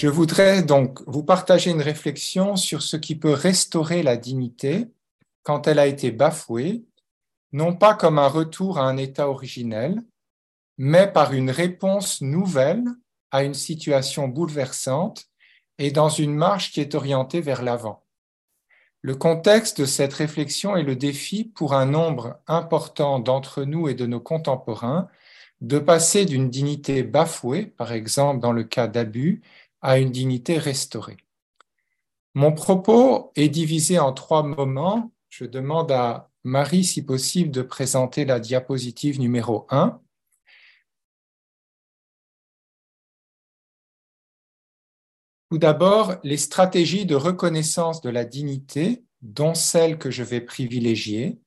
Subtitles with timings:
[0.00, 4.86] Je voudrais donc vous partager une réflexion sur ce qui peut restaurer la dignité
[5.42, 6.84] quand elle a été bafouée,
[7.50, 10.00] non pas comme un retour à un état originel,
[10.76, 12.84] mais par une réponse nouvelle
[13.32, 15.26] à une situation bouleversante
[15.78, 18.04] et dans une marche qui est orientée vers l'avant.
[19.02, 23.94] Le contexte de cette réflexion est le défi pour un nombre important d'entre nous et
[23.94, 25.08] de nos contemporains
[25.60, 29.42] de passer d'une dignité bafouée, par exemple dans le cas d'abus,
[29.80, 31.18] à une dignité restaurée.
[32.34, 35.12] Mon propos est divisé en trois moments.
[35.28, 40.00] Je demande à Marie, si possible, de présenter la diapositive numéro 1.
[45.50, 51.38] Tout d'abord, les stratégies de reconnaissance de la dignité, dont celle que je vais privilégier.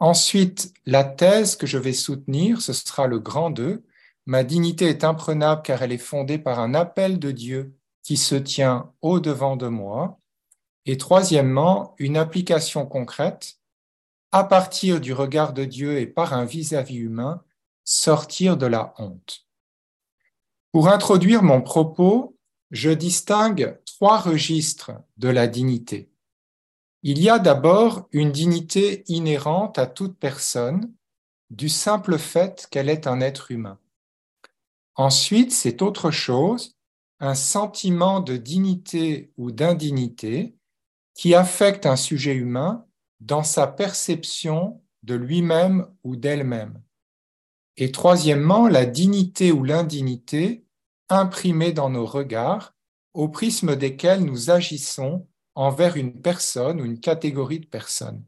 [0.00, 3.84] Ensuite, la thèse que je vais soutenir, ce sera le grand 2,
[4.26, 8.34] Ma dignité est imprenable car elle est fondée par un appel de Dieu qui se
[8.34, 10.18] tient au-devant de moi.
[10.86, 13.58] Et troisièmement, une application concrète,
[14.32, 17.42] à partir du regard de Dieu et par un vis-à-vis humain,
[17.84, 19.46] sortir de la honte.
[20.72, 22.36] Pour introduire mon propos,
[22.70, 26.10] je distingue trois registres de la dignité.
[27.02, 30.92] Il y a d'abord une dignité inhérente à toute personne
[31.50, 33.78] du simple fait qu'elle est un être humain.
[34.96, 36.76] Ensuite, c'est autre chose,
[37.20, 40.56] un sentiment de dignité ou d'indignité
[41.14, 42.86] qui affecte un sujet humain
[43.20, 46.82] dans sa perception de lui-même ou d'elle-même.
[47.76, 50.64] Et troisièmement, la dignité ou l'indignité
[51.08, 52.74] imprimée dans nos regards
[53.14, 58.24] au prisme desquels nous agissons envers une personne ou une catégorie de personnes.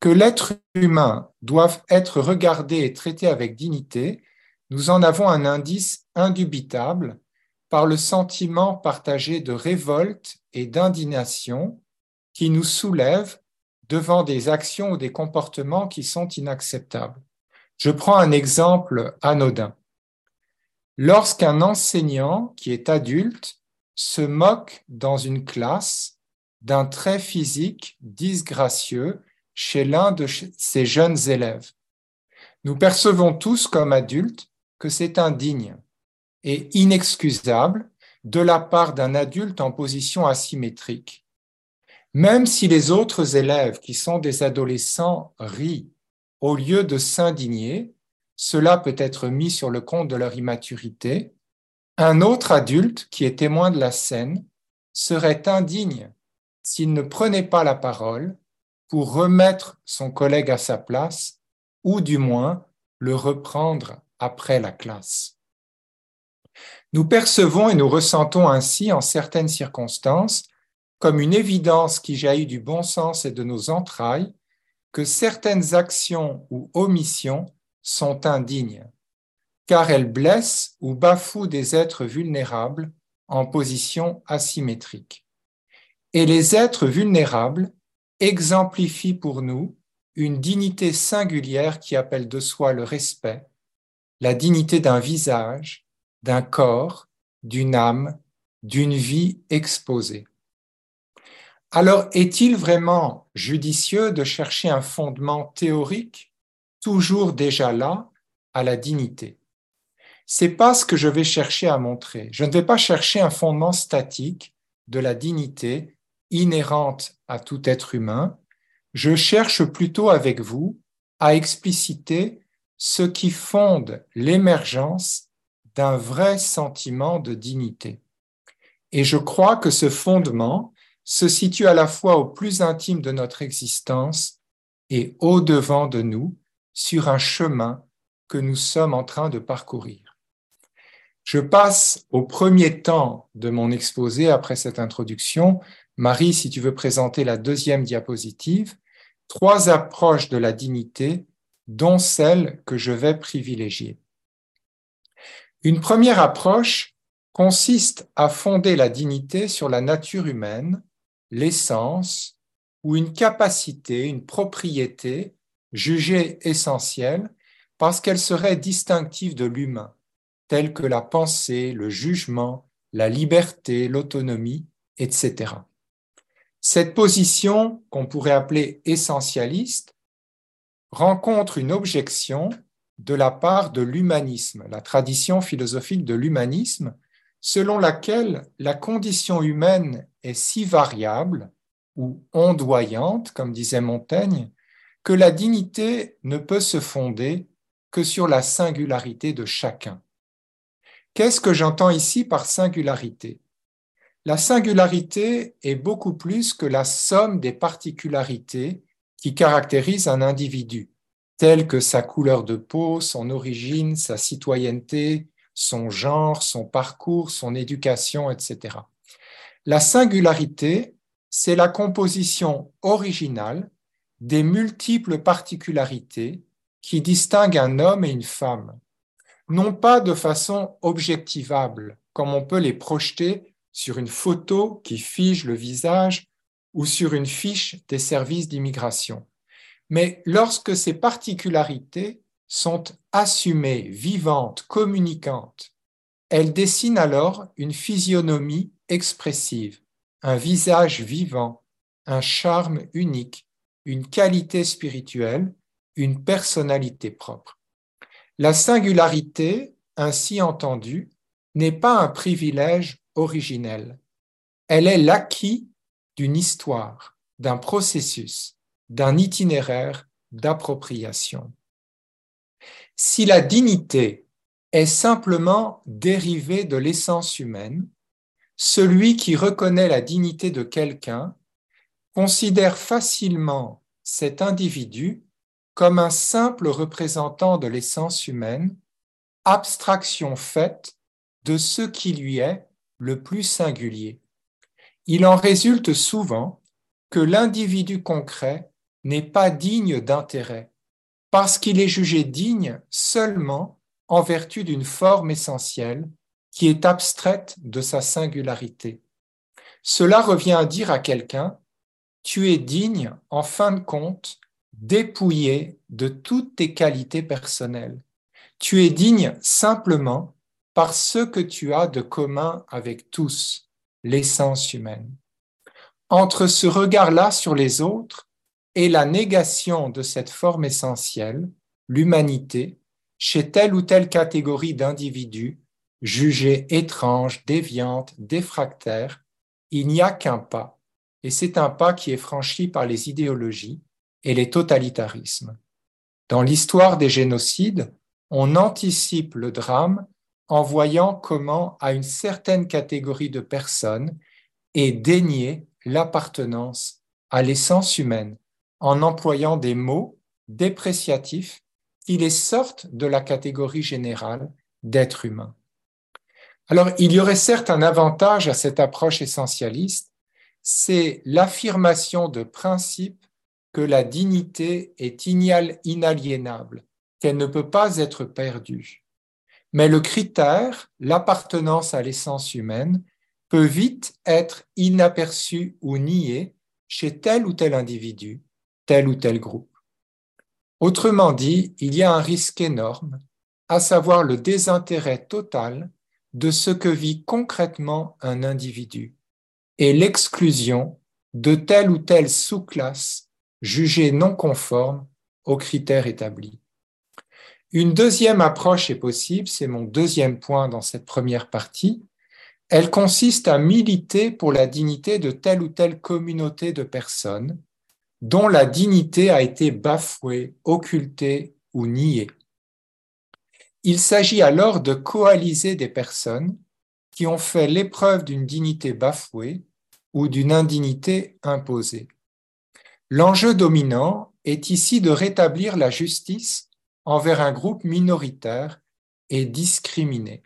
[0.00, 4.22] Que l'être humain doive être regardé et traité avec dignité,
[4.72, 7.20] nous en avons un indice indubitable
[7.68, 11.78] par le sentiment partagé de révolte et d'indignation
[12.32, 13.38] qui nous soulève
[13.90, 17.20] devant des actions ou des comportements qui sont inacceptables.
[17.76, 19.76] Je prends un exemple anodin.
[20.96, 23.56] Lorsqu'un enseignant qui est adulte
[23.94, 26.18] se moque dans une classe
[26.62, 29.20] d'un trait physique disgracieux
[29.52, 31.72] chez l'un de ses jeunes élèves,
[32.64, 34.48] nous percevons tous comme adultes
[34.82, 35.76] que c'est indigne
[36.42, 37.88] et inexcusable
[38.24, 41.24] de la part d'un adulte en position asymétrique.
[42.14, 45.88] Même si les autres élèves qui sont des adolescents rient
[46.40, 47.94] au lieu de s'indigner,
[48.34, 51.32] cela peut être mis sur le compte de leur immaturité,
[51.96, 54.44] un autre adulte qui est témoin de la scène
[54.92, 56.10] serait indigne
[56.64, 58.36] s'il ne prenait pas la parole
[58.88, 61.40] pour remettre son collègue à sa place
[61.84, 62.66] ou du moins
[62.98, 65.36] le reprendre après la classe.
[66.92, 70.44] Nous percevons et nous ressentons ainsi en certaines circonstances,
[71.00, 74.32] comme une évidence qui jaillit du bon sens et de nos entrailles,
[74.92, 77.46] que certaines actions ou omissions
[77.82, 78.84] sont indignes,
[79.66, 82.92] car elles blessent ou bafouent des êtres vulnérables
[83.26, 85.26] en position asymétrique.
[86.12, 87.72] Et les êtres vulnérables
[88.20, 89.76] exemplifient pour nous
[90.14, 93.46] une dignité singulière qui appelle de soi le respect,
[94.22, 95.84] la dignité d'un visage,
[96.22, 97.08] d'un corps,
[97.42, 98.20] d'une âme,
[98.62, 100.28] d'une vie exposée.
[101.72, 106.32] Alors, est-il vraiment judicieux de chercher un fondement théorique,
[106.80, 108.10] toujours déjà là,
[108.54, 109.40] à la dignité?
[110.24, 112.28] C'est pas ce que je vais chercher à montrer.
[112.30, 114.54] Je ne vais pas chercher un fondement statique
[114.86, 115.96] de la dignité
[116.30, 118.38] inhérente à tout être humain.
[118.94, 120.78] Je cherche plutôt avec vous
[121.18, 122.41] à expliciter
[122.84, 125.28] ce qui fonde l'émergence
[125.76, 128.02] d'un vrai sentiment de dignité.
[128.90, 130.74] Et je crois que ce fondement
[131.04, 134.40] se situe à la fois au plus intime de notre existence
[134.90, 136.36] et au-devant de nous
[136.72, 137.84] sur un chemin
[138.26, 140.18] que nous sommes en train de parcourir.
[141.22, 145.60] Je passe au premier temps de mon exposé après cette introduction.
[145.96, 148.74] Marie, si tu veux présenter la deuxième diapositive,
[149.28, 151.26] trois approches de la dignité
[151.68, 153.98] dont celle que je vais privilégier.
[155.62, 156.96] Une première approche
[157.32, 160.82] consiste à fonder la dignité sur la nature humaine,
[161.30, 162.38] l'essence
[162.82, 165.34] ou une capacité, une propriété
[165.72, 167.30] jugée essentielle
[167.78, 169.94] parce qu'elle serait distinctive de l'humain,
[170.48, 174.66] telle que la pensée, le jugement, la liberté, l'autonomie,
[174.98, 175.54] etc.
[176.60, 179.96] Cette position, qu'on pourrait appeler essentialiste,
[180.92, 182.50] rencontre une objection
[182.98, 186.94] de la part de l'humanisme, la tradition philosophique de l'humanisme,
[187.40, 191.50] selon laquelle la condition humaine est si variable
[191.96, 194.50] ou ondoyante, comme disait Montaigne,
[195.02, 197.48] que la dignité ne peut se fonder
[197.90, 200.00] que sur la singularité de chacun.
[201.14, 203.40] Qu'est-ce que j'entends ici par singularité?
[204.24, 208.84] La singularité est beaucoup plus que la somme des particularités
[209.22, 210.90] qui caractérisent un individu,
[211.36, 217.54] telles que sa couleur de peau, son origine, sa citoyenneté, son genre, son parcours, son
[217.54, 218.78] éducation, etc.
[219.64, 220.96] La singularité,
[221.30, 223.70] c'est la composition originale
[224.20, 226.42] des multiples particularités
[226.80, 228.76] qui distinguent un homme et une femme,
[229.48, 235.44] non pas de façon objectivable, comme on peut les projeter sur une photo qui fige
[235.44, 236.31] le visage
[236.74, 239.26] ou sur une fiche des services d'immigration,
[239.90, 245.72] mais lorsque ces particularités sont assumées, vivantes, communicantes,
[246.28, 249.80] elles dessinent alors une physionomie expressive,
[250.22, 251.62] un visage vivant,
[252.06, 253.46] un charme unique,
[253.84, 255.54] une qualité spirituelle,
[255.96, 257.58] une personnalité propre.
[258.38, 261.10] La singularité, ainsi entendue,
[261.54, 263.98] n'est pas un privilège originel.
[264.68, 265.68] Elle est l'acquis
[266.16, 268.56] d'une histoire, d'un processus,
[268.88, 271.52] d'un itinéraire d'appropriation.
[272.96, 274.26] Si la dignité
[274.72, 277.88] est simplement dérivée de l'essence humaine,
[278.56, 281.34] celui qui reconnaît la dignité de quelqu'un
[282.14, 285.24] considère facilement cet individu
[285.74, 288.76] comme un simple représentant de l'essence humaine,
[289.44, 290.96] abstraction faite
[291.44, 292.66] de ce qui lui est
[292.98, 294.21] le plus singulier.
[295.06, 296.60] Il en résulte souvent
[297.10, 298.70] que l'individu concret
[299.04, 300.70] n'est pas digne d'intérêt,
[301.30, 306.08] parce qu'il est jugé digne seulement en vertu d'une forme essentielle
[306.50, 309.02] qui est abstraite de sa singularité.
[309.82, 311.58] Cela revient à dire à quelqu'un,
[312.22, 314.38] tu es digne, en fin de compte,
[314.74, 318.00] dépouillé de toutes tes qualités personnelles.
[318.58, 320.36] Tu es digne simplement
[320.74, 323.71] par ce que tu as de commun avec tous,
[324.02, 325.14] l'essence humaine.
[326.08, 328.28] Entre ce regard-là sur les autres
[328.74, 331.48] et la négation de cette forme essentielle,
[331.88, 332.78] l'humanité,
[333.18, 335.60] chez telle ou telle catégorie d'individus,
[336.02, 339.24] jugée étrange, déviante, défractaire,
[339.70, 340.80] il n'y a qu'un pas,
[341.22, 343.80] et c'est un pas qui est franchi par les idéologies
[344.24, 345.56] et les totalitarismes.
[346.28, 347.94] Dans l'histoire des génocides,
[348.30, 350.06] on anticipe le drame
[350.52, 354.18] en voyant comment à une certaine catégorie de personnes
[354.74, 357.00] est déniée l'appartenance
[357.30, 358.36] à l'essence humaine
[358.78, 361.62] en employant des mots dépréciatifs
[362.04, 364.52] qui les sortent de la catégorie générale
[364.82, 365.54] d'être humain.
[366.68, 370.12] Alors, il y aurait certes un avantage à cette approche essentialiste,
[370.60, 373.24] c'est l'affirmation de principe
[373.72, 376.84] que la dignité est inaliénable,
[377.20, 379.01] qu'elle ne peut pas être perdue.
[379.72, 383.02] Mais le critère, l'appartenance à l'essence humaine,
[383.48, 386.54] peut vite être inaperçu ou nié
[386.88, 388.42] chez tel ou tel individu,
[388.86, 389.70] tel ou tel groupe.
[390.80, 393.20] Autrement dit, il y a un risque énorme,
[393.68, 395.90] à savoir le désintérêt total
[396.34, 399.14] de ce que vit concrètement un individu
[399.78, 400.98] et l'exclusion
[401.34, 405.06] de telle ou telle sous-classe jugée non conforme
[405.44, 406.61] aux critères établis.
[407.72, 412.04] Une deuxième approche est possible, c'est mon deuxième point dans cette première partie.
[412.68, 417.58] Elle consiste à militer pour la dignité de telle ou telle communauté de personnes
[418.20, 422.30] dont la dignité a été bafouée, occultée ou niée.
[423.82, 426.56] Il s'agit alors de coaliser des personnes
[427.10, 429.64] qui ont fait l'épreuve d'une dignité bafouée
[430.12, 432.06] ou d'une indignité imposée.
[433.10, 436.70] L'enjeu dominant est ici de rétablir la justice
[437.04, 438.80] envers un groupe minoritaire
[439.30, 440.42] et discriminé.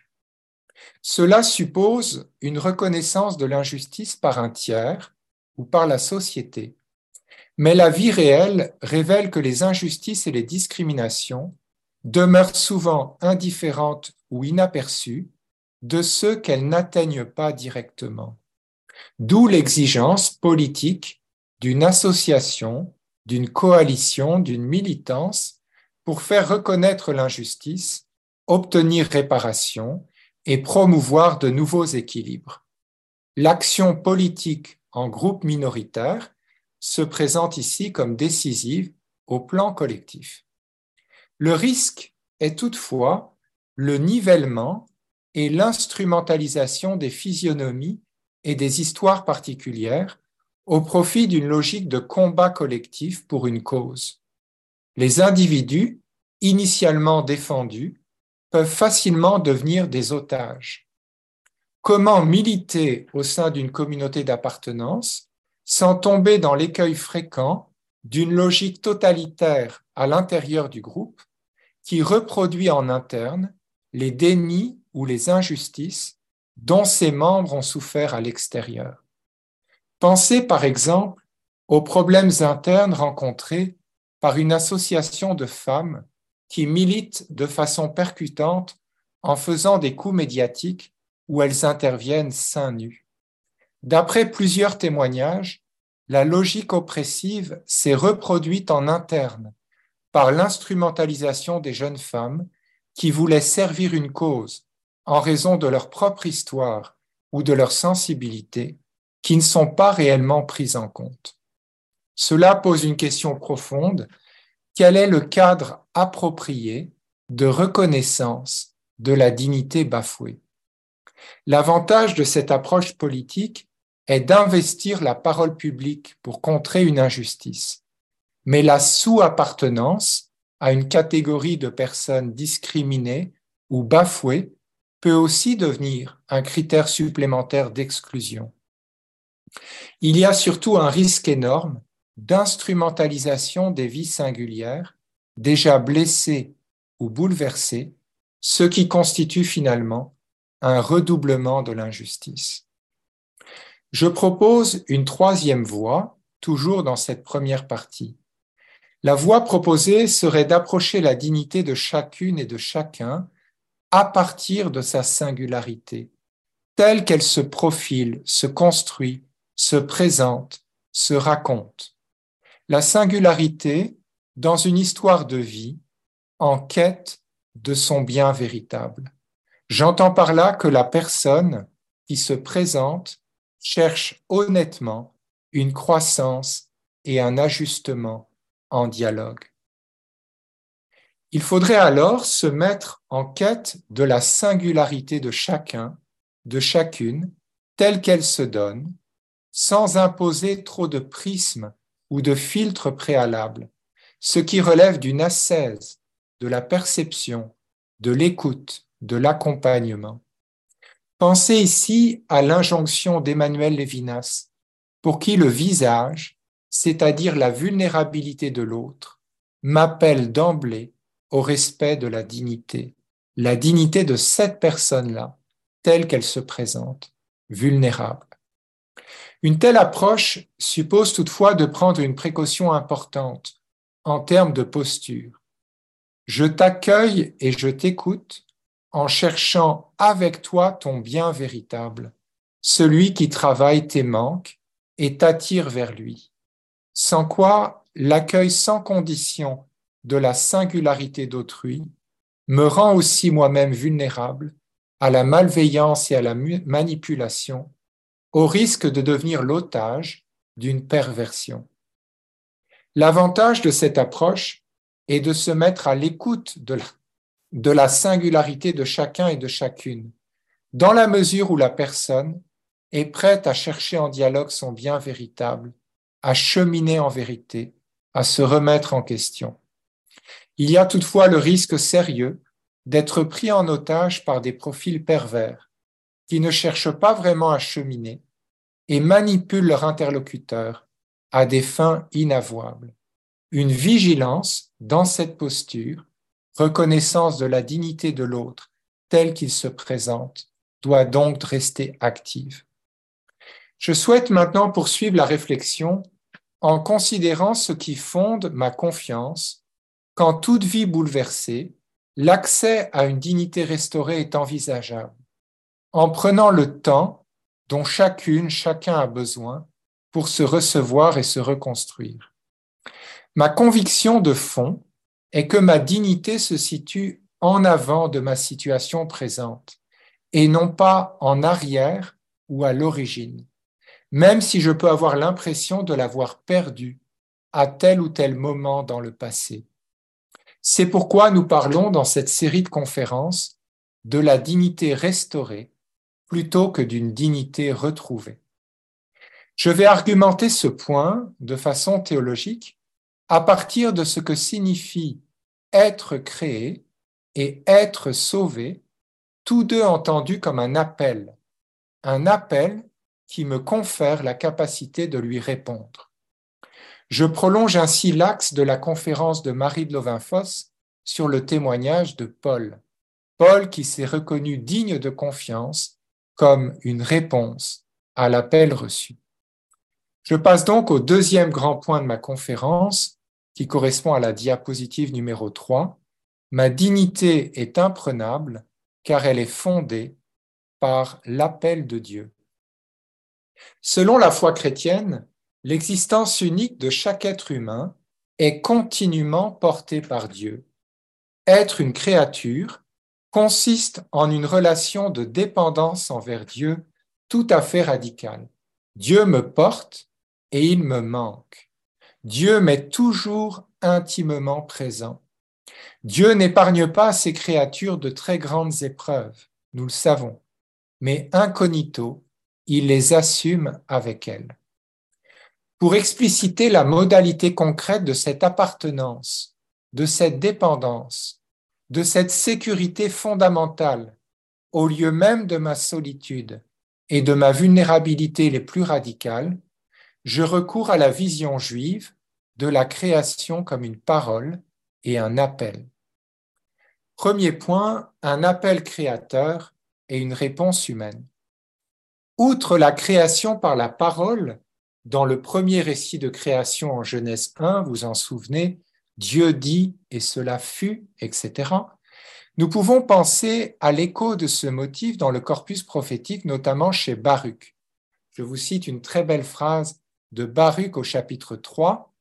[1.03, 5.15] Cela suppose une reconnaissance de l'injustice par un tiers
[5.57, 6.77] ou par la société.
[7.59, 11.55] Mais la vie réelle révèle que les injustices et les discriminations
[12.05, 15.31] demeurent souvent indifférentes ou inaperçues
[15.83, 18.39] de ceux qu'elles n'atteignent pas directement.
[19.19, 21.23] D'où l'exigence politique
[21.61, 22.95] d'une association,
[23.25, 25.56] d'une coalition, d'une militance
[26.07, 28.07] pour faire reconnaître l'injustice,
[28.47, 30.07] obtenir réparation
[30.47, 32.65] et promouvoir de nouveaux équilibres.
[33.37, 36.33] L'action politique en groupe minoritaire
[36.79, 38.93] se présente ici comme décisive
[39.27, 40.47] au plan collectif.
[41.39, 43.37] Le risque est toutefois
[43.75, 44.87] le nivellement
[45.35, 48.01] est l'instrumentalisation des physionomies
[48.45, 50.21] et des histoires particulières
[50.67, 54.23] au profit d'une logique de combat collectif pour une cause.
[54.97, 56.01] Les individus,
[56.41, 58.01] initialement défendus,
[58.51, 60.89] peuvent facilement devenir des otages.
[61.83, 65.29] Comment militer au sein d'une communauté d'appartenance
[65.65, 67.71] sans tomber dans l'écueil fréquent
[68.05, 71.21] d'une logique totalitaire à l'intérieur du groupe
[71.83, 73.55] qui reproduit en interne
[73.93, 76.19] les dénis ou les injustices
[76.57, 79.05] dont ses membres ont souffert à l'extérieur?
[79.99, 81.27] Pensez par exemple
[81.69, 83.76] aux problèmes internes rencontrés
[84.27, 86.03] par une association de femmes
[86.49, 88.77] qui militent de façon percutante
[89.23, 90.93] en faisant des coups médiatiques
[91.29, 93.07] où elles interviennent seins nus.
[93.85, 95.63] D'après plusieurs témoignages,
[96.09, 99.55] la logique oppressive s'est reproduite en interne
[100.11, 102.49] par l'instrumentalisation des jeunes femmes
[102.95, 104.67] qui voulaient servir une cause
[105.05, 106.97] en raison de leur propre histoire
[107.31, 108.77] ou de leur sensibilité
[109.23, 111.39] qui ne sont pas réellement prises en compte.
[112.17, 114.09] Cela pose une question profonde.
[114.75, 116.93] Quel est le cadre approprié
[117.29, 120.41] de reconnaissance de la dignité bafouée?
[121.47, 123.69] L'avantage de cette approche politique
[124.07, 127.85] est d'investir la parole publique pour contrer une injustice.
[128.45, 133.35] Mais la sous-appartenance à une catégorie de personnes discriminées
[133.69, 134.55] ou bafouées
[135.01, 138.53] peut aussi devenir un critère supplémentaire d'exclusion.
[140.01, 141.81] Il y a surtout un risque énorme
[142.17, 144.97] d'instrumentalisation des vies singulières,
[145.37, 146.55] déjà blessées
[146.99, 147.95] ou bouleversées,
[148.41, 150.17] ce qui constitue finalement
[150.63, 152.67] un redoublement de l'injustice.
[153.93, 158.17] Je propose une troisième voie, toujours dans cette première partie.
[159.03, 163.29] La voie proposée serait d'approcher la dignité de chacune et de chacun
[163.91, 166.11] à partir de sa singularité,
[166.75, 171.96] telle qu'elle se profile, se construit, se présente, se raconte.
[172.69, 173.97] La singularité
[174.35, 175.79] dans une histoire de vie
[176.41, 177.23] en quête
[177.55, 179.15] de son bien véritable.
[179.69, 181.69] J'entends par là que la personne
[182.09, 183.21] qui se présente
[183.61, 185.17] cherche honnêtement
[185.53, 186.73] une croissance
[187.05, 188.31] et un ajustement
[188.71, 189.45] en dialogue.
[191.31, 195.99] Il faudrait alors se mettre en quête de la singularité de chacun,
[196.47, 197.33] de chacune,
[197.77, 198.93] telle qu'elle se donne,
[199.53, 201.73] sans imposer trop de prismes
[202.11, 203.69] ou de filtres préalables,
[204.21, 206.01] ce qui relève d'une ascèse,
[206.41, 207.55] de la perception,
[208.01, 210.23] de l'écoute, de l'accompagnement.
[211.19, 214.51] Pensez ici à l'injonction d'Emmanuel Lévinas,
[215.01, 219.21] pour qui le visage, c'est-à-dire la vulnérabilité de l'autre,
[219.63, 220.93] m'appelle d'emblée
[221.31, 222.95] au respect de la dignité,
[223.37, 225.39] la dignité de cette personne-là,
[225.83, 227.13] telle qu'elle se présente,
[227.49, 228.27] vulnérable.
[229.43, 233.61] Une telle approche suppose toutefois de prendre une précaution importante
[234.05, 235.41] en termes de posture.
[236.27, 238.47] Je t'accueille et je t'écoute
[238.93, 242.13] en cherchant avec toi ton bien véritable,
[242.63, 244.59] celui qui travaille tes manques
[244.99, 246.33] et t'attire vers lui,
[246.95, 249.67] sans quoi l'accueil sans condition
[250.05, 251.85] de la singularité d'autrui
[252.49, 254.55] me rend aussi moi-même vulnérable
[255.01, 257.71] à la malveillance et à la manipulation,
[258.33, 261.67] au risque de devenir l'otage d'une perversion.
[262.95, 264.65] L'avantage de cette approche
[265.09, 270.11] est de se mettre à l'écoute de la singularité de chacun et de chacune,
[270.73, 272.41] dans la mesure où la personne
[272.93, 275.73] est prête à chercher en dialogue son bien véritable,
[276.23, 277.75] à cheminer en vérité,
[278.15, 279.57] à se remettre en question.
[280.57, 282.43] Il y a toutefois le risque sérieux
[282.87, 285.66] d'être pris en otage par des profils pervers
[286.27, 288.23] qui ne cherchent pas vraiment à cheminer
[288.89, 290.89] et manipulent leur interlocuteur
[291.33, 292.95] à des fins inavouables.
[293.51, 296.05] Une vigilance dans cette posture
[296.57, 298.73] reconnaissance de la dignité de l'autre
[299.09, 300.49] tel qu'il se présente
[300.83, 302.65] doit donc rester active.
[303.79, 306.03] Je souhaite maintenant poursuivre la réflexion
[306.61, 309.65] en considérant ce qui fonde ma confiance
[310.15, 311.77] quand toute vie bouleversée,
[312.17, 315.15] l'accès à une dignité restaurée est envisageable,
[315.93, 317.27] en prenant le temps
[317.69, 319.67] dont chacune, chacun a besoin
[320.13, 322.35] pour se recevoir et se reconstruire.
[323.35, 324.83] Ma conviction de fond
[325.33, 329.79] est que ma dignité se situe en avant de ma situation présente
[330.33, 332.17] et non pas en arrière
[332.49, 333.45] ou à l'origine,
[334.11, 336.99] même si je peux avoir l'impression de l'avoir perdue
[337.53, 339.67] à tel ou tel moment dans le passé.
[340.63, 343.59] C'est pourquoi nous parlons dans cette série de conférences
[344.05, 345.71] de la dignité restaurée
[346.29, 348.41] plutôt que d'une dignité retrouvée.
[349.55, 352.79] Je vais argumenter ce point de façon théologique
[353.29, 355.21] à partir de ce que signifie
[355.73, 356.85] être créé
[357.35, 358.83] et être sauvé,
[359.45, 361.35] tous deux entendus comme un appel,
[362.03, 362.83] un appel
[363.27, 366.11] qui me confère la capacité de lui répondre.
[367.09, 370.73] Je prolonge ainsi l'axe de la conférence de Marie de Lovinfos
[371.05, 372.81] sur le témoignage de Paul.
[373.39, 375.96] Paul qui s'est reconnu digne de confiance
[376.37, 379.17] comme une réponse à l'appel reçu.
[380.23, 383.19] Je passe donc au deuxième grand point de ma conférence,
[383.55, 385.99] qui correspond à la diapositive numéro 3.
[386.51, 388.65] Ma dignité est imprenable
[389.03, 390.17] car elle est fondée
[390.79, 392.33] par l'appel de Dieu.
[393.81, 395.27] Selon la foi chrétienne,
[395.65, 397.97] l'existence unique de chaque être humain
[398.39, 400.67] est continuellement portée par Dieu.
[401.47, 402.85] Être une créature
[403.37, 406.87] consiste en une relation de dépendance envers Dieu
[407.29, 408.49] tout à fait radicale.
[408.95, 410.09] Dieu me porte
[410.53, 411.71] et il me manque.
[412.25, 415.21] Dieu m'est toujours intimement présent.
[416.03, 420.41] Dieu n'épargne pas ses créatures de très grandes épreuves, nous le savons,
[421.03, 422.25] mais incognito,
[422.67, 424.57] il les assume avec elles.
[425.79, 429.59] Pour expliciter la modalité concrète de cette appartenance,
[429.93, 431.43] de cette dépendance,
[431.91, 434.17] de cette sécurité fondamentale
[434.73, 436.63] au lieu même de ma solitude
[437.09, 439.57] et de ma vulnérabilité les plus radicales,
[440.25, 442.13] je recours à la vision juive
[442.57, 444.61] de la création comme une parole
[445.05, 445.87] et un appel.
[447.15, 449.75] Premier point, un appel créateur
[450.09, 451.25] et une réponse humaine.
[452.37, 454.61] Outre la création par la parole,
[455.07, 458.81] dans le premier récit de création en Genèse 1, vous en souvenez,
[459.19, 461.71] Dieu dit et cela fut, etc.
[462.59, 467.77] Nous pouvons penser à l'écho de ce motif dans le corpus prophétique, notamment chez Baruch.
[468.33, 470.01] Je vous cite une très belle phrase
[470.33, 472.15] de Baruch au chapitre 3,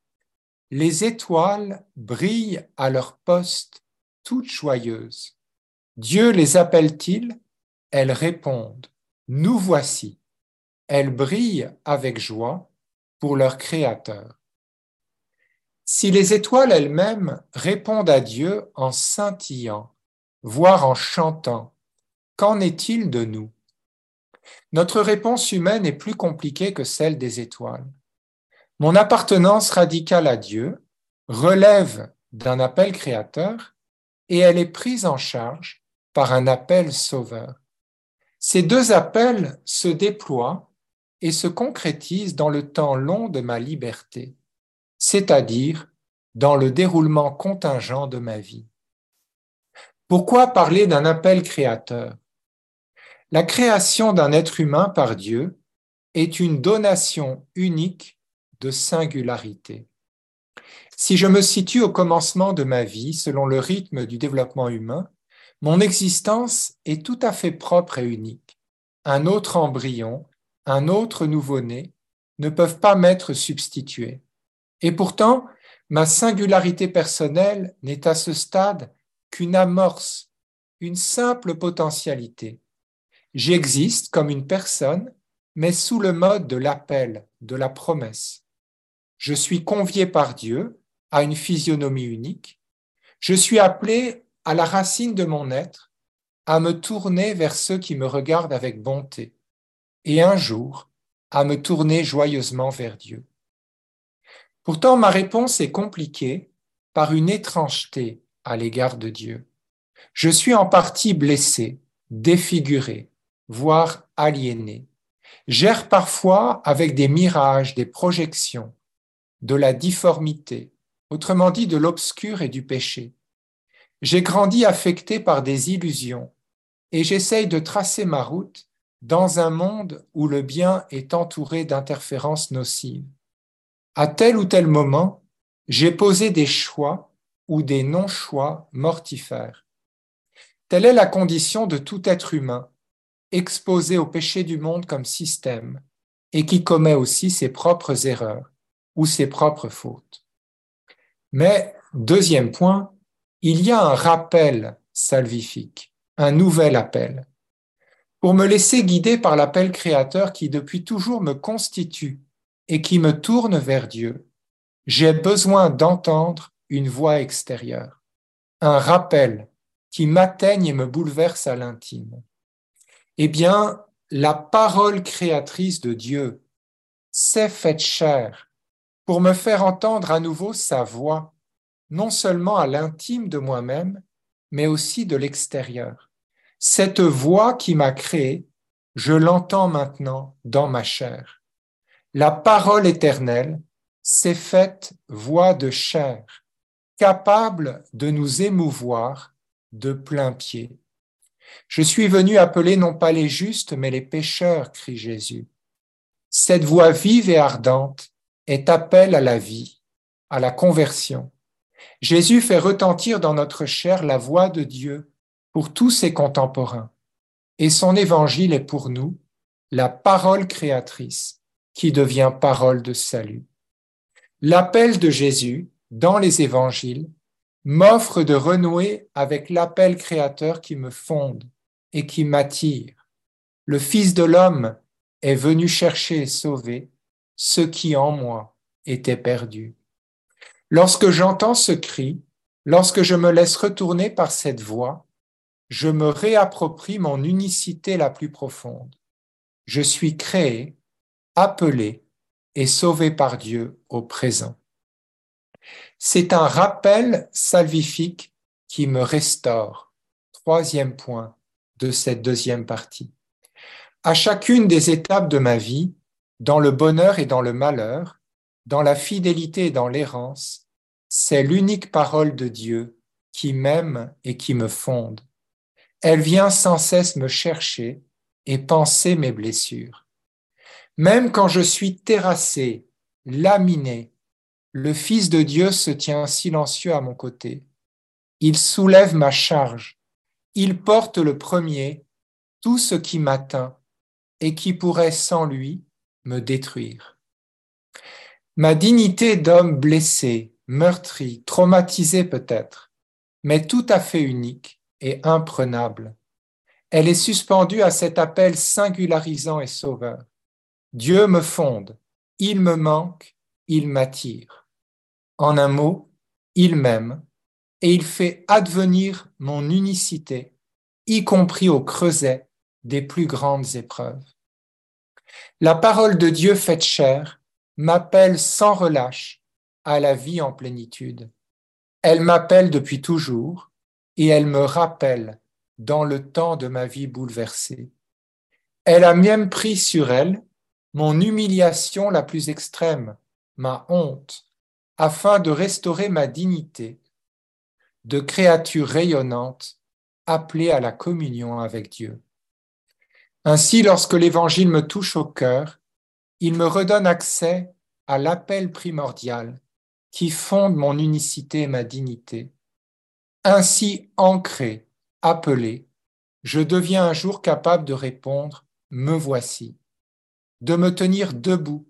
[0.70, 3.82] Les étoiles brillent à leur poste,
[4.24, 5.36] toutes joyeuses.
[5.96, 7.38] Dieu les appelle-t-il?
[7.90, 8.86] Elles répondent,
[9.28, 10.18] Nous voici.
[10.88, 12.70] Elles brillent avec joie
[13.18, 14.40] pour leur Créateur.
[15.88, 19.94] Si les étoiles elles-mêmes répondent à Dieu en scintillant,
[20.42, 21.74] voire en chantant,
[22.34, 23.52] qu'en est-il de nous?
[24.72, 27.86] Notre réponse humaine est plus compliquée que celle des étoiles.
[28.80, 30.84] Mon appartenance radicale à Dieu
[31.28, 33.76] relève d'un appel créateur
[34.28, 37.60] et elle est prise en charge par un appel sauveur.
[38.40, 40.68] Ces deux appels se déploient
[41.20, 44.34] et se concrétisent dans le temps long de ma liberté,
[45.08, 45.86] c'est-à-dire
[46.34, 48.66] dans le déroulement contingent de ma vie.
[50.08, 52.16] Pourquoi parler d'un appel créateur?
[53.30, 55.60] La création d'un être humain par Dieu
[56.14, 58.18] est une donation unique
[58.58, 59.86] de singularité.
[60.96, 65.08] Si je me situe au commencement de ma vie, selon le rythme du développement humain,
[65.62, 68.58] mon existence est tout à fait propre et unique.
[69.04, 70.26] Un autre embryon,
[70.64, 71.94] un autre nouveau-né
[72.40, 74.25] ne peuvent pas m'être substitués.
[74.82, 75.46] Et pourtant,
[75.88, 78.92] ma singularité personnelle n'est à ce stade
[79.30, 80.30] qu'une amorce,
[80.80, 82.60] une simple potentialité.
[83.34, 85.12] J'existe comme une personne,
[85.54, 88.44] mais sous le mode de l'appel, de la promesse.
[89.18, 92.60] Je suis convié par Dieu à une physionomie unique.
[93.20, 95.92] Je suis appelé à la racine de mon être,
[96.44, 99.34] à me tourner vers ceux qui me regardent avec bonté,
[100.04, 100.90] et un jour
[101.30, 103.24] à me tourner joyeusement vers Dieu.
[104.66, 106.50] Pourtant, ma réponse est compliquée
[106.92, 109.46] par une étrangeté à l'égard de Dieu.
[110.12, 111.78] Je suis en partie blessé,
[112.10, 113.08] défiguré,
[113.46, 114.88] voire aliéné.
[115.46, 118.74] J'erre parfois avec des mirages, des projections,
[119.40, 120.72] de la difformité,
[121.10, 123.14] autrement dit de l'obscur et du péché.
[124.02, 126.32] J'ai grandi affecté par des illusions
[126.90, 128.66] et j'essaye de tracer ma route
[129.00, 133.06] dans un monde où le bien est entouré d'interférences nocives.
[133.98, 135.24] À tel ou tel moment,
[135.68, 137.14] j'ai posé des choix
[137.48, 139.66] ou des non-choix mortifères.
[140.68, 142.68] Telle est la condition de tout être humain,
[143.32, 145.80] exposé au péché du monde comme système,
[146.34, 148.52] et qui commet aussi ses propres erreurs
[148.96, 150.26] ou ses propres fautes.
[151.32, 152.92] Mais, deuxième point,
[153.40, 157.26] il y a un rappel salvifique, un nouvel appel,
[158.20, 162.20] pour me laisser guider par l'appel créateur qui depuis toujours me constitue
[162.68, 164.28] et qui me tourne vers Dieu.
[164.86, 168.02] J'ai besoin d'entendre une voix extérieure,
[168.60, 169.48] un rappel
[169.90, 172.22] qui m'atteignent et me bouleversent à l'intime.
[173.18, 176.42] Eh bien, la parole créatrice de Dieu
[177.10, 178.50] s'est faite chair
[179.04, 181.34] pour me faire entendre à nouveau sa voix,
[181.90, 184.02] non seulement à l'intime de moi-même,
[184.50, 186.10] mais aussi de l'extérieur.
[186.58, 188.48] Cette voix qui m'a créé,
[188.96, 191.42] je l'entends maintenant dans ma chair.
[192.18, 193.60] La parole éternelle
[194.02, 196.46] s'est faite voix de chair,
[196.96, 199.34] capable de nous émouvoir
[199.72, 200.78] de plein pied.
[201.68, 205.46] Je suis venu appeler non pas les justes, mais les pécheurs, crie Jésus.
[206.30, 208.08] Cette voix vive et ardente
[208.46, 209.82] est appel à la vie,
[210.30, 211.30] à la conversion.
[212.00, 215.12] Jésus fait retentir dans notre chair la voix de Dieu
[215.52, 216.90] pour tous ses contemporains.
[217.58, 219.18] Et son évangile est pour nous
[219.70, 221.42] la parole créatrice
[221.76, 223.44] qui devient parole de salut.
[224.40, 227.10] L'appel de Jésus dans les évangiles
[227.64, 231.44] m'offre de renouer avec l'appel créateur qui me fonde
[231.92, 232.94] et qui m'attire.
[233.66, 234.74] Le Fils de l'homme
[235.20, 236.90] est venu chercher et sauver
[237.36, 239.76] ce qui en moi était perdu.
[240.70, 242.22] Lorsque j'entends ce cri,
[242.64, 245.06] lorsque je me laisse retourner par cette voix,
[245.68, 248.94] je me réapproprie mon unicité la plus profonde.
[249.66, 250.75] Je suis créé,
[251.36, 252.04] appelé
[252.54, 254.56] et sauvé par Dieu au présent.
[255.98, 258.34] C'est un rappel salvifique
[258.68, 259.92] qui me restaure.
[260.32, 261.36] Troisième point
[261.78, 263.12] de cette deuxième partie.
[264.02, 265.94] À chacune des étapes de ma vie,
[266.40, 268.20] dans le bonheur et dans le malheur,
[268.66, 270.68] dans la fidélité et dans l'errance,
[271.08, 272.98] c'est l'unique parole de Dieu
[273.32, 275.20] qui m'aime et qui me fonde.
[276.02, 278.02] Elle vient sans cesse me chercher
[278.46, 280.05] et penser mes blessures.
[280.96, 282.86] Même quand je suis terrassé,
[283.26, 284.12] laminé,
[284.72, 287.64] le Fils de Dieu se tient silencieux à mon côté.
[288.40, 289.98] Il soulève ma charge.
[290.54, 292.04] Il porte le premier
[292.60, 293.76] tout ce qui m'atteint
[294.40, 295.84] et qui pourrait sans lui
[296.24, 297.18] me détruire.
[298.56, 302.90] Ma dignité d'homme blessé, meurtri, traumatisé peut-être,
[303.42, 306.14] mais tout à fait unique et imprenable.
[306.90, 310.24] Elle est suspendue à cet appel singularisant et sauveur.
[310.92, 311.98] Dieu me fonde,
[312.38, 313.36] il me manque,
[313.68, 314.66] il m'attire.
[315.38, 316.10] En un mot,
[316.54, 317.22] il m'aime
[317.82, 320.54] et il fait advenir mon unicité,
[321.06, 322.48] y compris au creuset
[322.84, 324.24] des plus grandes épreuves.
[325.60, 327.40] La parole de Dieu faite chair
[327.76, 329.42] m'appelle sans relâche
[329.84, 331.30] à la vie en plénitude.
[332.02, 333.70] Elle m'appelle depuis toujours
[334.16, 335.40] et elle me rappelle
[335.78, 337.90] dans le temps de ma vie bouleversée.
[338.84, 340.42] Elle a même pris sur elle
[340.96, 343.18] mon humiliation la plus extrême,
[343.58, 344.46] ma honte,
[344.96, 346.98] afin de restaurer ma dignité
[348.06, 349.78] de créature rayonnante
[350.24, 352.22] appelée à la communion avec Dieu.
[353.44, 355.80] Ainsi, lorsque l'Évangile me touche au cœur,
[356.40, 357.74] il me redonne accès
[358.06, 359.60] à l'appel primordial
[360.12, 362.54] qui fonde mon unicité et ma dignité.
[363.44, 364.88] Ainsi ancré,
[365.20, 365.86] appelé,
[366.42, 368.64] je deviens un jour capable de répondre⁇
[368.96, 369.76] Me voici⁇
[370.60, 371.86] de me tenir debout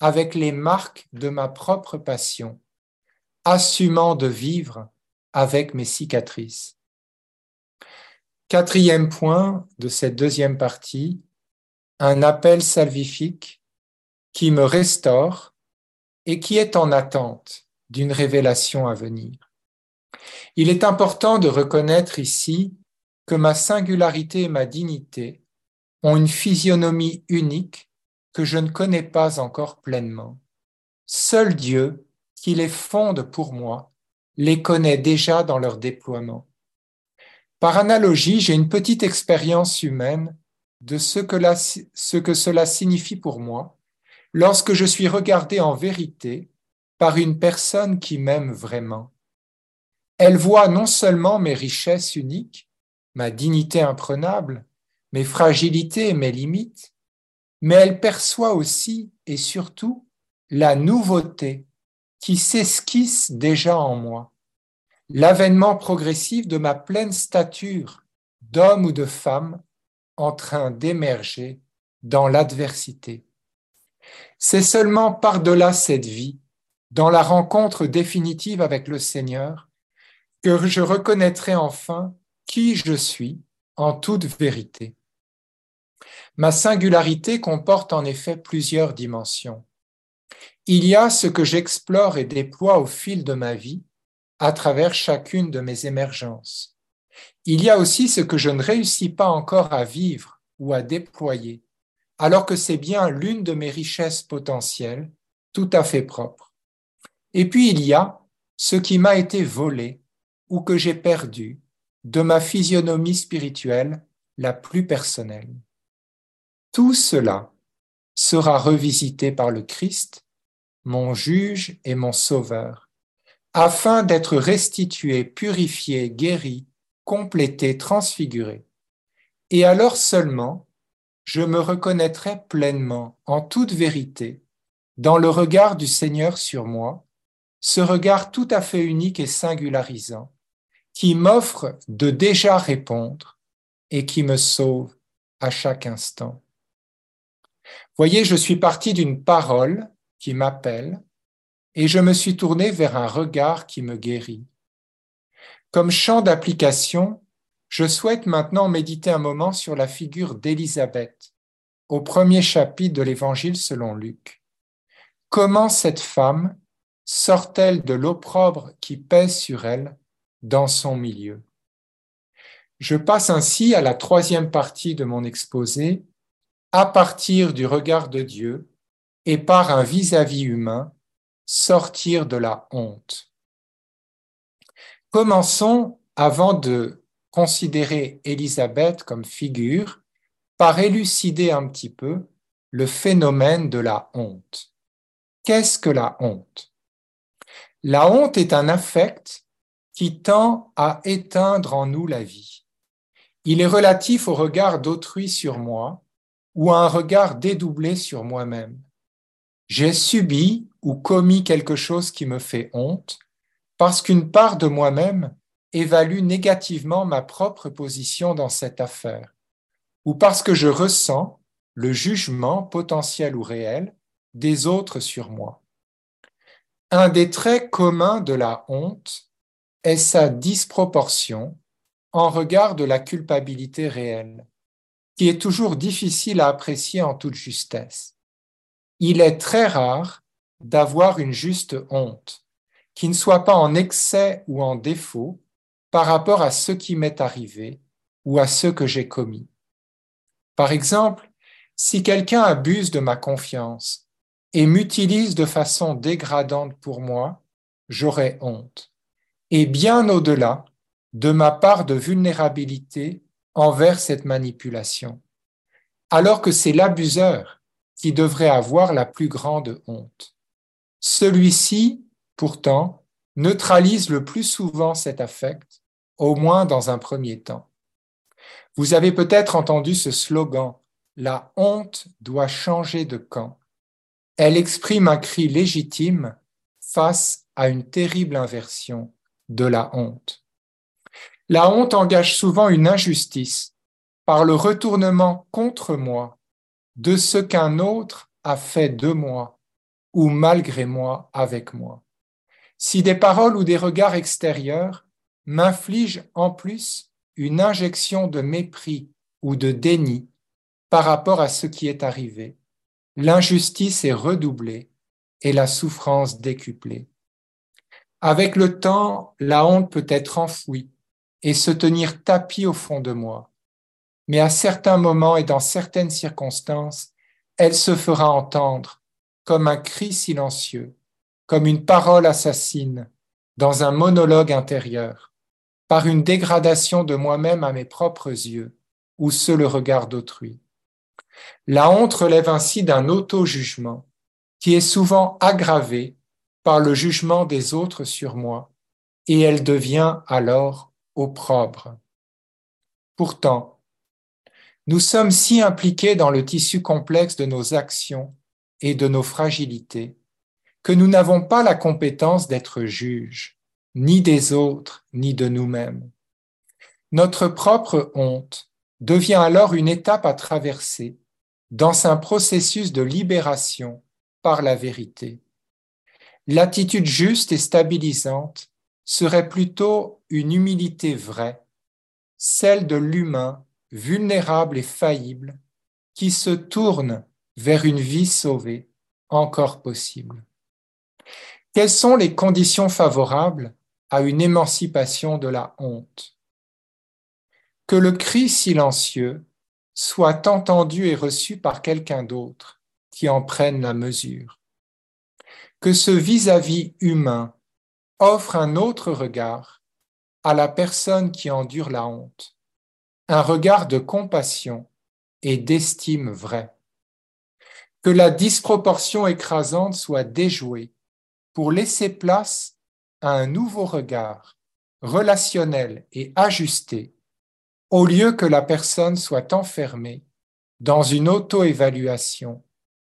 [0.00, 2.60] avec les marques de ma propre passion,
[3.44, 4.88] assumant de vivre
[5.32, 6.76] avec mes cicatrices.
[8.48, 11.20] Quatrième point de cette deuxième partie,
[11.98, 13.62] un appel salvifique
[14.32, 15.54] qui me restaure
[16.26, 19.50] et qui est en attente d'une révélation à venir.
[20.56, 22.76] Il est important de reconnaître ici
[23.26, 25.42] que ma singularité et ma dignité
[26.02, 27.87] ont une physionomie unique
[28.32, 30.38] que je ne connais pas encore pleinement.
[31.06, 33.92] Seul Dieu, qui les fonde pour moi,
[34.36, 36.46] les connaît déjà dans leur déploiement.
[37.60, 40.36] Par analogie, j'ai une petite expérience humaine
[40.80, 41.36] de ce que,
[41.94, 43.76] ce que cela signifie pour moi
[44.32, 46.50] lorsque je suis regardé en vérité
[46.98, 49.12] par une personne qui m'aime vraiment.
[50.18, 52.68] Elle voit non seulement mes richesses uniques,
[53.14, 54.64] ma dignité imprenable,
[55.12, 56.92] mes fragilités et mes limites,
[57.60, 60.06] mais elle perçoit aussi et surtout
[60.50, 61.66] la nouveauté
[62.20, 64.32] qui s'esquisse déjà en moi,
[65.08, 68.04] l'avènement progressif de ma pleine stature
[68.42, 69.62] d'homme ou de femme
[70.16, 71.60] en train d'émerger
[72.02, 73.24] dans l'adversité.
[74.38, 76.38] C'est seulement par-delà cette vie,
[76.90, 79.68] dans la rencontre définitive avec le Seigneur,
[80.42, 82.14] que je reconnaîtrai enfin
[82.46, 83.40] qui je suis
[83.76, 84.94] en toute vérité.
[86.40, 89.64] Ma singularité comporte en effet plusieurs dimensions.
[90.68, 93.82] Il y a ce que j'explore et déploie au fil de ma vie
[94.38, 96.78] à travers chacune de mes émergences.
[97.44, 100.82] Il y a aussi ce que je ne réussis pas encore à vivre ou à
[100.82, 101.64] déployer,
[102.18, 105.10] alors que c'est bien l'une de mes richesses potentielles,
[105.52, 106.54] tout à fait propre.
[107.34, 108.20] Et puis il y a
[108.56, 110.02] ce qui m'a été volé
[110.48, 111.60] ou que j'ai perdu
[112.04, 115.52] de ma physionomie spirituelle la plus personnelle.
[116.78, 117.52] Tout cela
[118.14, 120.24] sera revisité par le Christ,
[120.84, 122.88] mon juge et mon sauveur,
[123.52, 126.68] afin d'être restitué, purifié, guéri,
[127.02, 128.64] complété, transfiguré.
[129.50, 130.68] Et alors seulement,
[131.24, 134.44] je me reconnaîtrai pleinement, en toute vérité,
[134.98, 137.08] dans le regard du Seigneur sur moi,
[137.58, 140.30] ce regard tout à fait unique et singularisant,
[140.94, 143.40] qui m'offre de déjà répondre
[143.90, 144.94] et qui me sauve
[145.40, 146.40] à chaque instant.
[147.96, 151.00] Voyez, je suis parti d'une parole qui m'appelle
[151.74, 154.44] et je me suis tourné vers un regard qui me guérit.
[155.70, 157.22] Comme champ d'application,
[157.68, 161.34] je souhaite maintenant méditer un moment sur la figure d'Élisabeth
[161.88, 164.42] au premier chapitre de l'Évangile selon Luc.
[165.28, 166.56] Comment cette femme
[167.04, 169.96] sort-elle de l'opprobre qui pèse sur elle
[170.42, 171.42] dans son milieu?
[172.78, 176.04] Je passe ainsi à la troisième partie de mon exposé,
[176.72, 178.70] à partir du regard de Dieu
[179.24, 180.92] et par un vis-à-vis humain,
[181.46, 183.32] sortir de la honte.
[185.10, 190.02] Commençons avant de considérer Élisabeth comme figure
[190.58, 192.26] par élucider un petit peu
[192.70, 194.72] le phénomène de la honte.
[195.44, 196.72] Qu'est-ce que la honte?
[197.82, 199.46] La honte est un affect
[199.94, 202.66] qui tend à éteindre en nous la vie.
[203.44, 206.04] Il est relatif au regard d'autrui sur moi
[206.58, 208.82] ou un regard dédoublé sur moi-même.
[209.68, 213.20] J'ai subi ou commis quelque chose qui me fait honte
[213.76, 215.36] parce qu'une part de moi-même
[215.72, 219.36] évalue négativement ma propre position dans cette affaire,
[220.04, 221.38] ou parce que je ressens
[221.74, 223.94] le jugement potentiel ou réel
[224.34, 225.62] des autres sur moi.
[226.90, 229.30] Un des traits communs de la honte
[229.84, 231.56] est sa disproportion
[232.10, 234.47] en regard de la culpabilité réelle,
[235.18, 238.14] qui est toujours difficile à apprécier en toute justesse.
[239.00, 240.22] Il est très rare
[240.60, 242.44] d'avoir une juste honte,
[242.94, 245.42] qui ne soit pas en excès ou en défaut,
[245.90, 247.80] par rapport à ce qui m'est arrivé
[248.24, 249.48] ou à ce que j'ai commis.
[250.54, 251.30] Par exemple,
[251.74, 254.08] si quelqu'un abuse de ma confiance
[254.52, 257.42] et m'utilise de façon dégradante pour moi,
[257.88, 258.92] j'aurai honte.
[259.50, 260.64] Et bien au-delà
[261.12, 263.22] de ma part de vulnérabilité
[263.58, 265.20] envers cette manipulation,
[266.10, 267.60] alors que c'est l'abuseur
[267.96, 270.36] qui devrait avoir la plus grande honte.
[271.00, 275.82] Celui-ci, pourtant, neutralise le plus souvent cet affect,
[276.18, 277.68] au moins dans un premier temps.
[278.76, 280.74] Vous avez peut-être entendu ce slogan
[281.16, 283.58] La honte doit changer de camp.
[284.36, 286.36] Elle exprime un cri légitime
[286.80, 289.12] face à une terrible inversion
[289.48, 290.37] de la honte.
[291.48, 293.74] La honte engage souvent une injustice
[294.26, 296.38] par le retournement contre moi
[296.96, 299.58] de ce qu'un autre a fait de moi
[300.12, 302.02] ou malgré moi avec moi
[302.78, 305.04] si des paroles ou des regards extérieurs
[305.46, 309.10] m'infligent en plus une injection de mépris
[309.42, 310.28] ou de déni
[310.88, 312.56] par rapport à ce qui est arrivé,
[313.16, 314.88] l'injustice est redoublée
[315.42, 317.08] et la souffrance décuplée.
[318.20, 320.88] Avec le temps, la honte peut être enfouie
[321.42, 323.50] et se tenir tapis au fond de moi,
[324.26, 327.10] mais à certains moments et dans certaines circonstances,
[327.56, 329.00] elle se fera entendre
[329.44, 330.98] comme un cri silencieux
[331.48, 333.08] comme une parole assassine
[333.56, 335.32] dans un monologue intérieur,
[335.88, 338.76] par une dégradation de moi-même à mes propres yeux
[339.16, 340.60] ou ceux le regard d'autrui.
[341.66, 344.06] La honte relève ainsi d'un auto-jugement
[344.60, 346.16] qui est souvent aggravé
[346.64, 348.70] par le jugement des autres sur moi
[349.26, 351.98] et elle devient alors opprobre.
[353.16, 353.80] Pourtant,
[354.86, 358.34] nous sommes si impliqués dans le tissu complexe de nos actions
[358.80, 360.16] et de nos fragilités
[360.82, 363.58] que nous n'avons pas la compétence d'être juges,
[363.94, 366.10] ni des autres, ni de nous-mêmes.
[367.12, 371.18] Notre propre honte devient alors une étape à traverser
[371.70, 374.02] dans un processus de libération
[374.40, 375.40] par la vérité.
[376.46, 378.70] L'attitude juste et stabilisante
[379.08, 381.64] serait plutôt une humilité vraie,
[382.36, 385.58] celle de l'humain vulnérable et faillible
[386.12, 387.24] qui se tourne
[387.56, 388.90] vers une vie sauvée
[389.30, 390.44] encore possible.
[391.72, 393.74] Quelles sont les conditions favorables
[394.10, 396.36] à une émancipation de la honte?
[397.86, 399.42] Que le cri silencieux
[399.94, 404.60] soit entendu et reçu par quelqu'un d'autre qui en prenne la mesure.
[405.80, 407.54] Que ce vis-à-vis humain
[408.18, 409.82] offre un autre regard
[410.42, 412.56] à la personne qui endure la honte,
[413.28, 414.88] un regard de compassion
[415.42, 416.74] et d'estime vraie.
[418.02, 420.92] Que la disproportion écrasante soit déjouée
[421.52, 422.76] pour laisser place
[423.20, 424.58] à un nouveau regard
[425.02, 427.14] relationnel et ajusté
[427.90, 430.24] au lieu que la personne soit enfermée
[430.80, 432.62] dans une auto-évaluation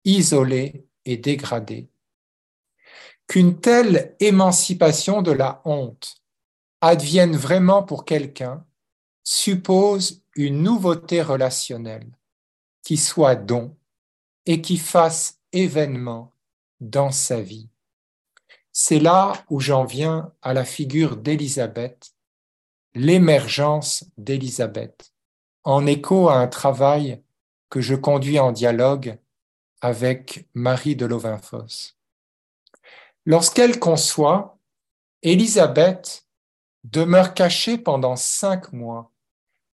[0.06, 1.89] isolée et dégradée.
[3.30, 6.15] Qu'une telle émancipation de la honte
[6.82, 8.65] advienne vraiment pour quelqu'un
[9.24, 12.10] suppose une nouveauté relationnelle
[12.82, 13.78] qui soit don
[14.48, 16.34] et qui fasse événement
[16.80, 17.70] dans sa vie.
[18.72, 22.15] C'est là où j'en viens à la figure d'Élisabeth,
[22.96, 25.13] l'émergence d'Élisabeth,
[25.63, 27.22] en écho à un travail
[27.70, 29.20] que je conduis en dialogue
[29.82, 31.99] avec Marie de Lovinfos.
[33.30, 34.58] Lorsqu'elle conçoit,
[35.22, 36.26] Élisabeth
[36.84, 39.12] demeure cachée pendant cinq mois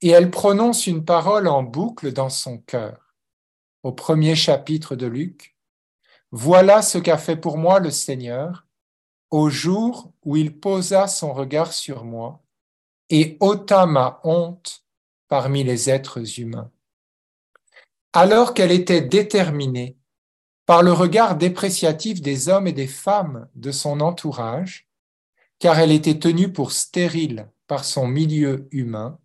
[0.01, 3.15] et elle prononce une parole en boucle dans son cœur.
[3.81, 5.55] Au premier chapitre de Luc,
[6.31, 8.67] Voilà ce qu'a fait pour moi le Seigneur
[9.31, 12.43] au jour où il posa son regard sur moi
[13.09, 14.83] et ôta ma honte
[15.29, 16.73] parmi les êtres humains.
[18.11, 19.97] Alors qu'elle était déterminée
[20.65, 24.87] par le regard dépréciatif des hommes et des femmes de son entourage,
[25.59, 29.19] car elle était tenue pour stérile par son milieu humain,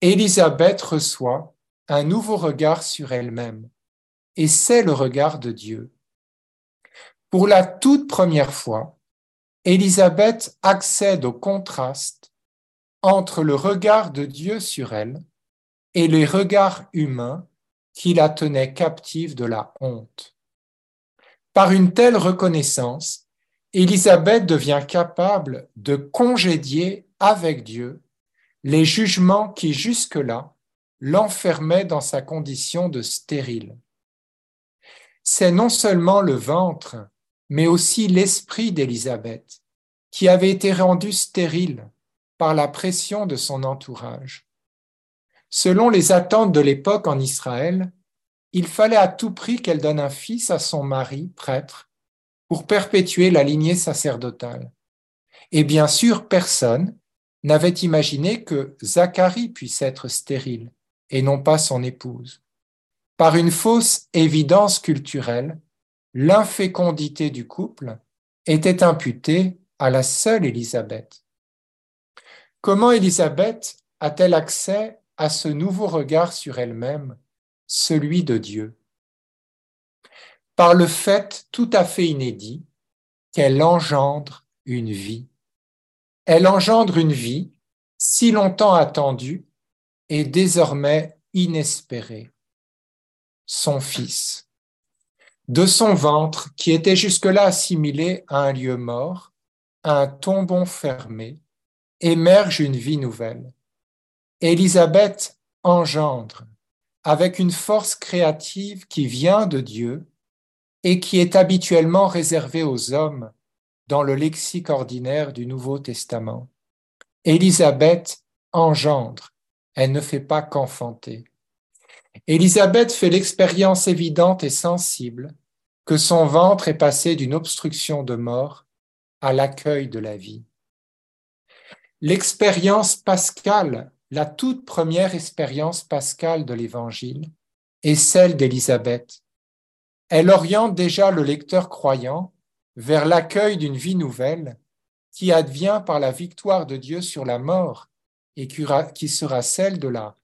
[0.00, 1.54] Élisabeth reçoit
[1.88, 3.68] un nouveau regard sur elle-même,
[4.36, 5.92] et c'est le regard de Dieu.
[7.30, 8.98] Pour la toute première fois,
[9.64, 12.32] Élisabeth accède au contraste
[13.02, 15.22] entre le regard de Dieu sur elle
[15.94, 17.46] et les regards humains
[17.92, 20.33] qui la tenaient captive de la honte.
[21.54, 23.28] Par une telle reconnaissance,
[23.72, 28.02] Élisabeth devient capable de congédier avec Dieu
[28.62, 30.54] les jugements qui jusque-là
[31.00, 33.76] l'enfermaient dans sa condition de stérile.
[35.22, 37.08] C'est non seulement le ventre
[37.48, 39.60] mais aussi l'esprit d'Élisabeth,
[40.10, 41.88] qui avait été rendu stérile
[42.38, 44.48] par la pression de son entourage.
[45.50, 47.92] Selon les attentes de l'époque en Israël,
[48.54, 51.90] il fallait à tout prix qu'elle donne un fils à son mari, prêtre,
[52.48, 54.70] pour perpétuer la lignée sacerdotale.
[55.50, 56.96] Et bien sûr, personne
[57.42, 60.70] n'avait imaginé que Zacharie puisse être stérile
[61.10, 62.42] et non pas son épouse.
[63.16, 65.60] Par une fausse évidence culturelle,
[66.14, 67.98] l'infécondité du couple
[68.46, 71.24] était imputée à la seule Élisabeth.
[72.60, 77.16] Comment Élisabeth a-t-elle accès à ce nouveau regard sur elle-même,
[77.66, 78.78] celui de Dieu
[80.56, 82.64] Par le fait tout à fait inédit
[83.32, 85.28] qu'elle engendre une vie.
[86.26, 87.52] Elle engendre une vie
[87.98, 89.46] si longtemps attendue
[90.08, 92.30] et désormais inespérée.
[93.46, 94.44] Son fils
[95.48, 99.32] de son ventre, qui était jusque-là assimilé à un lieu mort,
[99.82, 101.38] à un tombon fermé,
[102.00, 103.52] émerge une vie nouvelle.
[104.40, 106.44] Élisabeth engendre
[107.04, 110.06] avec une force créative qui vient de Dieu
[110.82, 113.30] et qui est habituellement réservée aux hommes
[113.86, 116.48] dans le lexique ordinaire du Nouveau Testament.
[117.24, 119.32] Élisabeth engendre,
[119.74, 121.24] elle ne fait pas qu'enfanter.
[122.26, 125.34] Élisabeth fait l'expérience évidente et sensible
[125.84, 128.66] que son ventre est passé d'une obstruction de mort
[129.20, 130.44] à l'accueil de la vie.
[132.00, 137.30] L'expérience pascale, la toute première expérience pascale de l'Évangile,
[137.82, 139.20] est celle d'Élisabeth.
[140.08, 142.32] Elle oriente déjà le lecteur croyant
[142.76, 144.58] vers l'accueil d'une vie nouvelle
[145.12, 147.88] qui advient par la victoire de Dieu sur la mort
[148.36, 150.16] et qui sera celle de la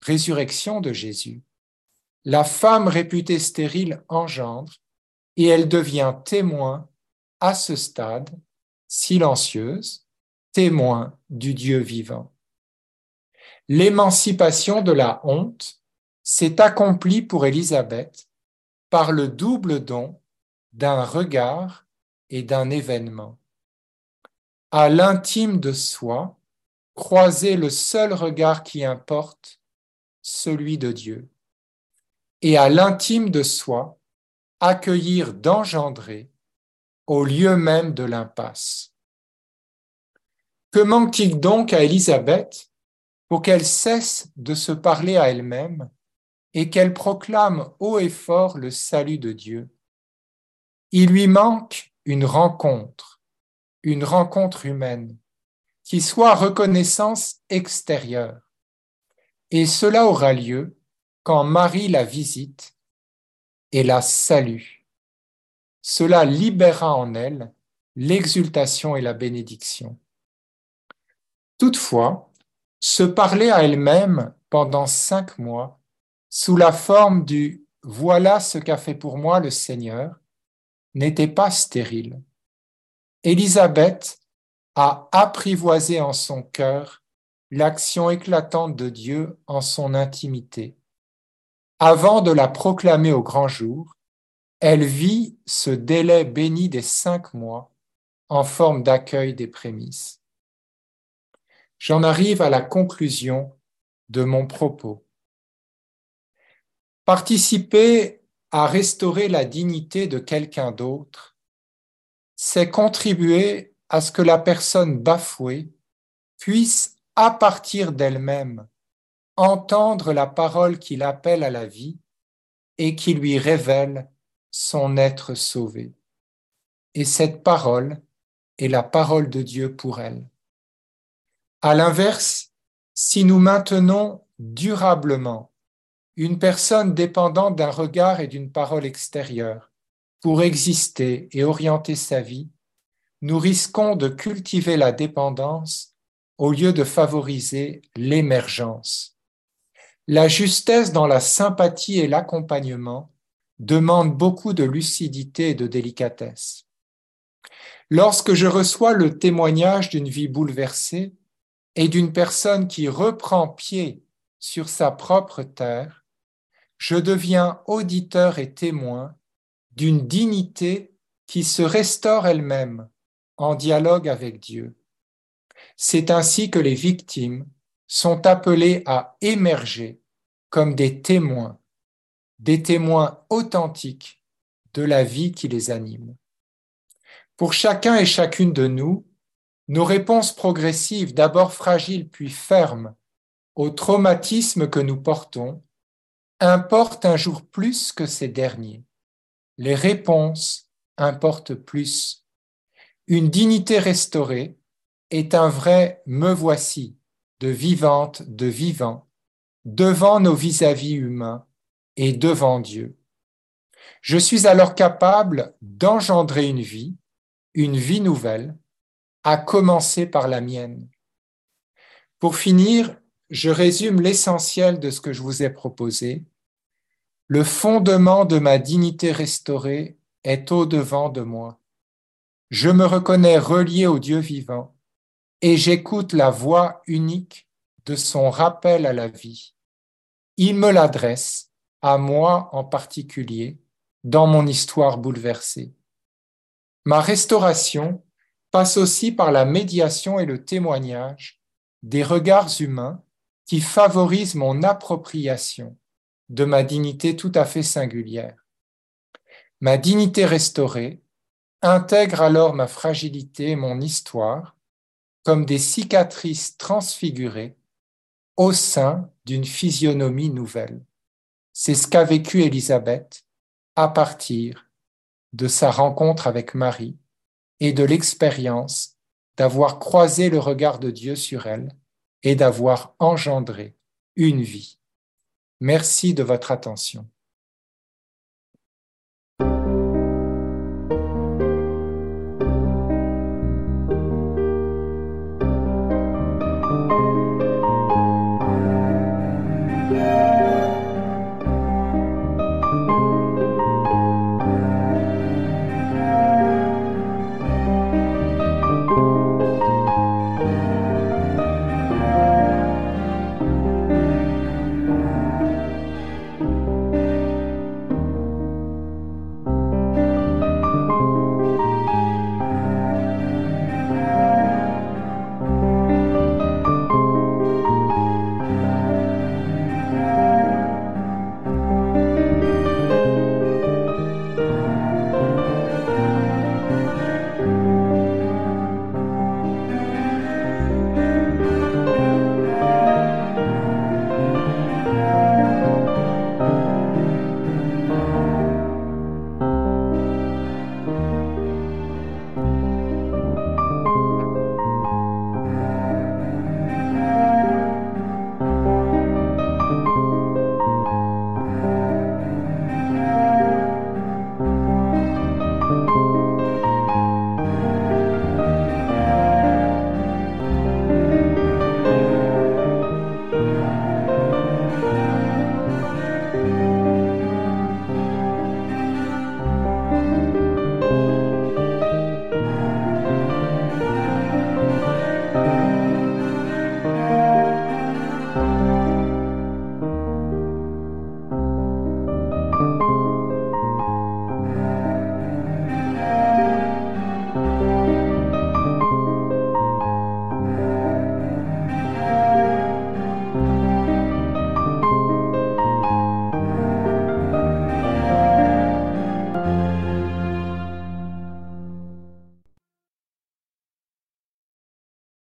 [0.00, 1.42] résurrection de Jésus,
[2.24, 4.72] la femme réputée stérile engendre
[5.36, 6.88] et elle devient témoin
[7.40, 8.30] à ce stade,
[8.86, 10.06] silencieuse,
[10.52, 12.32] témoin du Dieu vivant.
[13.68, 15.82] L'émancipation de la honte
[16.22, 18.28] s'est accomplie pour Élisabeth
[18.88, 20.20] par le double don
[20.72, 21.86] d'un regard
[22.30, 23.38] et d'un événement.
[24.70, 26.38] À l'intime de soi,
[26.94, 29.60] croiser le seul regard qui importe,
[30.22, 31.28] celui de Dieu,
[32.42, 33.98] et à l'intime de soi,
[34.60, 36.30] accueillir d'engendrer
[37.06, 38.92] au lieu même de l'impasse.
[40.70, 42.67] Que manque-t-il donc à Élisabeth
[43.28, 45.90] pour qu'elle cesse de se parler à elle-même
[46.54, 49.68] et qu'elle proclame haut et fort le salut de Dieu.
[50.92, 53.20] Il lui manque une rencontre,
[53.82, 55.18] une rencontre humaine,
[55.84, 58.40] qui soit reconnaissance extérieure.
[59.50, 60.78] Et cela aura lieu
[61.22, 62.76] quand Marie la visite
[63.72, 64.64] et la salue.
[65.82, 67.52] Cela libérera en elle
[67.96, 69.98] l'exultation et la bénédiction.
[71.58, 72.27] Toutefois,
[72.80, 75.80] se parler à elle-même pendant cinq mois
[76.30, 80.20] sous la forme du Voilà ce qu'a fait pour moi le Seigneur
[80.94, 82.20] n'était pas stérile.
[83.22, 84.18] Élisabeth
[84.74, 87.02] a apprivoisé en son cœur
[87.50, 90.76] l'action éclatante de Dieu en son intimité.
[91.78, 93.94] Avant de la proclamer au grand jour,
[94.60, 97.72] elle vit ce délai béni des cinq mois
[98.28, 100.17] en forme d'accueil des prémices.
[101.78, 103.56] J'en arrive à la conclusion
[104.08, 105.06] de mon propos.
[107.04, 111.36] Participer à restaurer la dignité de quelqu'un d'autre,
[112.34, 115.72] c'est contribuer à ce que la personne bafouée
[116.38, 118.66] puisse, à partir d'elle-même,
[119.36, 121.98] entendre la parole qui l'appelle à la vie
[122.76, 124.08] et qui lui révèle
[124.50, 125.94] son être sauvé.
[126.94, 128.00] Et cette parole
[128.58, 130.28] est la parole de Dieu pour elle.
[131.60, 132.52] À l'inverse,
[132.94, 135.50] si nous maintenons durablement
[136.14, 139.72] une personne dépendante d'un regard et d'une parole extérieure
[140.20, 142.48] pour exister et orienter sa vie,
[143.22, 145.96] nous risquons de cultiver la dépendance
[146.38, 149.16] au lieu de favoriser l'émergence.
[150.06, 153.12] La justesse dans la sympathie et l'accompagnement
[153.58, 156.66] demande beaucoup de lucidité et de délicatesse.
[157.90, 161.17] Lorsque je reçois le témoignage d'une vie bouleversée
[161.74, 164.02] et d'une personne qui reprend pied
[164.38, 166.04] sur sa propre terre,
[166.76, 169.16] je deviens auditeur et témoin
[169.72, 170.94] d'une dignité
[171.26, 172.88] qui se restaure elle-même
[173.36, 174.76] en dialogue avec Dieu.
[175.76, 177.46] C'est ainsi que les victimes
[177.86, 180.00] sont appelées à émerger
[180.50, 181.58] comme des témoins,
[182.38, 184.22] des témoins authentiques
[184.74, 186.14] de la vie qui les anime.
[187.36, 189.06] Pour chacun et chacune de nous,
[189.68, 192.94] nos réponses progressives, d'abord fragiles puis fermes,
[193.54, 195.62] au traumatisme que nous portons,
[196.40, 198.84] importe un jour plus que ces derniers.
[199.58, 202.24] Les réponses importent plus.
[203.06, 204.58] Une dignité restaurée
[205.10, 206.96] est un vrai me voici
[207.40, 209.08] de vivante, de vivant,
[209.64, 211.46] devant nos vis-à-vis humains
[211.96, 212.96] et devant Dieu.
[214.00, 216.96] Je suis alors capable d'engendrer une vie,
[217.54, 218.56] une vie nouvelle,
[219.28, 220.88] à commencer par la mienne.
[222.18, 222.98] Pour finir,
[223.28, 226.24] je résume l'essentiel de ce que je vous ai proposé.
[227.26, 231.60] Le fondement de ma dignité restaurée est au-devant de moi.
[232.48, 234.74] Je me reconnais relié au Dieu vivant
[235.42, 237.50] et j'écoute la voix unique
[237.84, 239.54] de son rappel à la vie.
[240.38, 241.52] Il me l'adresse,
[241.82, 243.60] à moi en particulier,
[244.04, 245.74] dans mon histoire bouleversée.
[246.86, 248.02] Ma restauration
[248.50, 251.40] passe aussi par la médiation et le témoignage
[251.82, 253.02] des regards humains
[253.46, 255.76] qui favorise mon appropriation
[256.28, 258.44] de ma dignité tout à fait singulière.
[259.60, 261.02] Ma dignité restaurée
[261.62, 264.56] intègre alors ma fragilité et mon histoire
[265.24, 267.56] comme des cicatrices transfigurées
[268.36, 270.80] au sein d'une physionomie nouvelle.
[271.52, 273.24] C'est ce qu'a vécu Élisabeth
[273.74, 274.70] à partir
[275.32, 276.96] de sa rencontre avec Marie
[277.60, 278.96] et de l'expérience
[279.36, 281.70] d'avoir croisé le regard de Dieu sur elle
[282.22, 283.76] et d'avoir engendré
[284.16, 284.78] une vie.
[285.60, 287.08] Merci de votre attention.